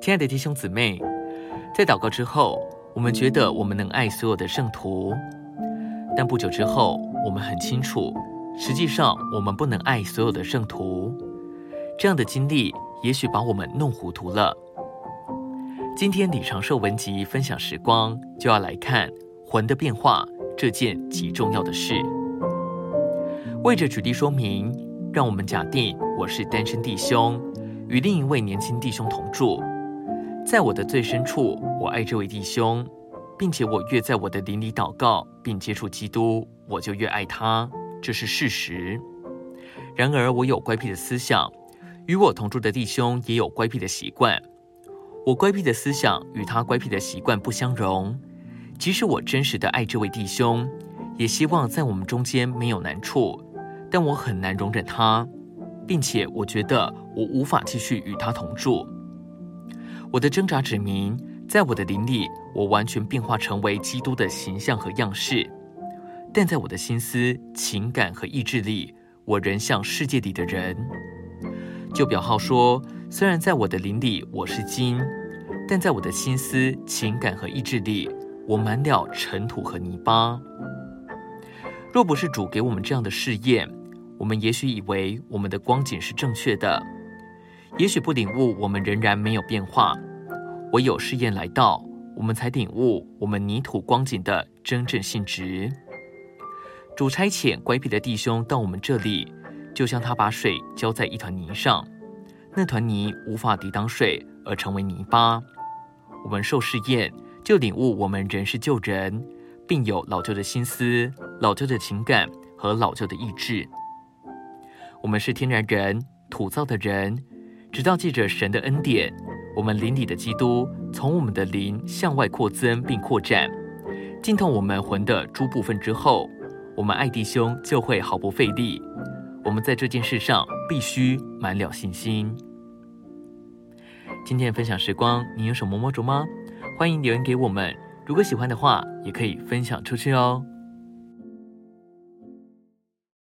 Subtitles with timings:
[0.00, 0.98] 亲爱的弟兄姊妹，
[1.74, 2.58] 在祷告之后，
[2.94, 5.12] 我们觉得我们能爱所有的圣徒，
[6.16, 8.10] 但不久之后，我们很清楚，
[8.58, 11.14] 实际上我们不能爱所有的圣徒。
[11.98, 14.56] 这样的经历，也许把我们弄糊涂了。
[15.94, 19.06] 今天李长寿文集分享时光，就要来看
[19.46, 20.24] 魂的变化
[20.56, 22.00] 这件极重要的事。
[23.64, 24.74] 为着举例说明，
[25.12, 27.38] 让我们假定我是单身弟兄，
[27.86, 29.62] 与另一位年轻弟兄同住。
[30.50, 32.84] 在我的最深处，我爱这位弟兄，
[33.38, 37.70] 并且我越在我的灵里祷告并接触基督，我就越爱他，
[38.02, 39.00] 这是事实。
[39.94, 41.48] 然而，我有乖僻的思想，
[42.08, 44.42] 与我同住的弟兄也有乖僻的习惯。
[45.24, 48.18] 我乖僻的思想与他乖僻的习惯不相容。
[48.76, 50.68] 即使我真实的爱这位弟兄，
[51.16, 53.40] 也希望在我们中间没有难处。
[53.88, 55.24] 但我很难容忍他，
[55.86, 58.84] 并且我觉得我无法继续与他同住。
[60.12, 61.16] 我的挣扎指明，
[61.48, 65.48] 在我的灵里，我完全变化成为基督的形象和样式；
[66.34, 68.92] 但在我的心思、情感和意志力，
[69.24, 70.76] 我仍像世界里的人。
[71.94, 75.00] 就表号说，虽然在我的灵里我是金，
[75.68, 78.10] 但在我的心思、情感和意志力，
[78.48, 80.40] 我满了尘土和泥巴。
[81.92, 83.68] 若不是主给我们这样的试验，
[84.18, 86.82] 我们也许以为我们的光景是正确的，
[87.78, 89.94] 也许不领悟，我们仍然没有变化。
[90.72, 91.82] 唯有试验来到，
[92.16, 95.70] 我们才领悟我们泥土光景的真正性质。
[96.96, 99.32] 主差遣乖僻的弟兄到我们这里，
[99.74, 101.86] 就像他把水浇在一团泥上，
[102.54, 105.40] 那团泥无法抵挡水而成为泥巴。
[106.24, 107.10] 我们受试验，
[107.42, 109.24] 就领悟我们仍是旧人，
[109.66, 111.10] 并有老旧的心思、
[111.40, 113.66] 老旧的情感和老旧的意志。
[115.02, 115.98] 我们是天然人，
[116.28, 117.16] 土造的人，
[117.72, 119.12] 直到借着神的恩典，
[119.54, 123.48] 我们灵里的基督从我们的灵向外扩增并扩展，
[124.22, 126.28] 浸透我们魂的诸部分之后，
[126.76, 128.82] 我们爱弟兄就会毫不费力。
[129.44, 132.34] 我们在这件事上必须满了信心。
[134.26, 136.24] 今天分享时光，你有什么摸着吗？
[136.76, 137.74] 欢迎留言给我们。
[138.04, 140.44] 如果喜欢的话，也可以分享出去哦。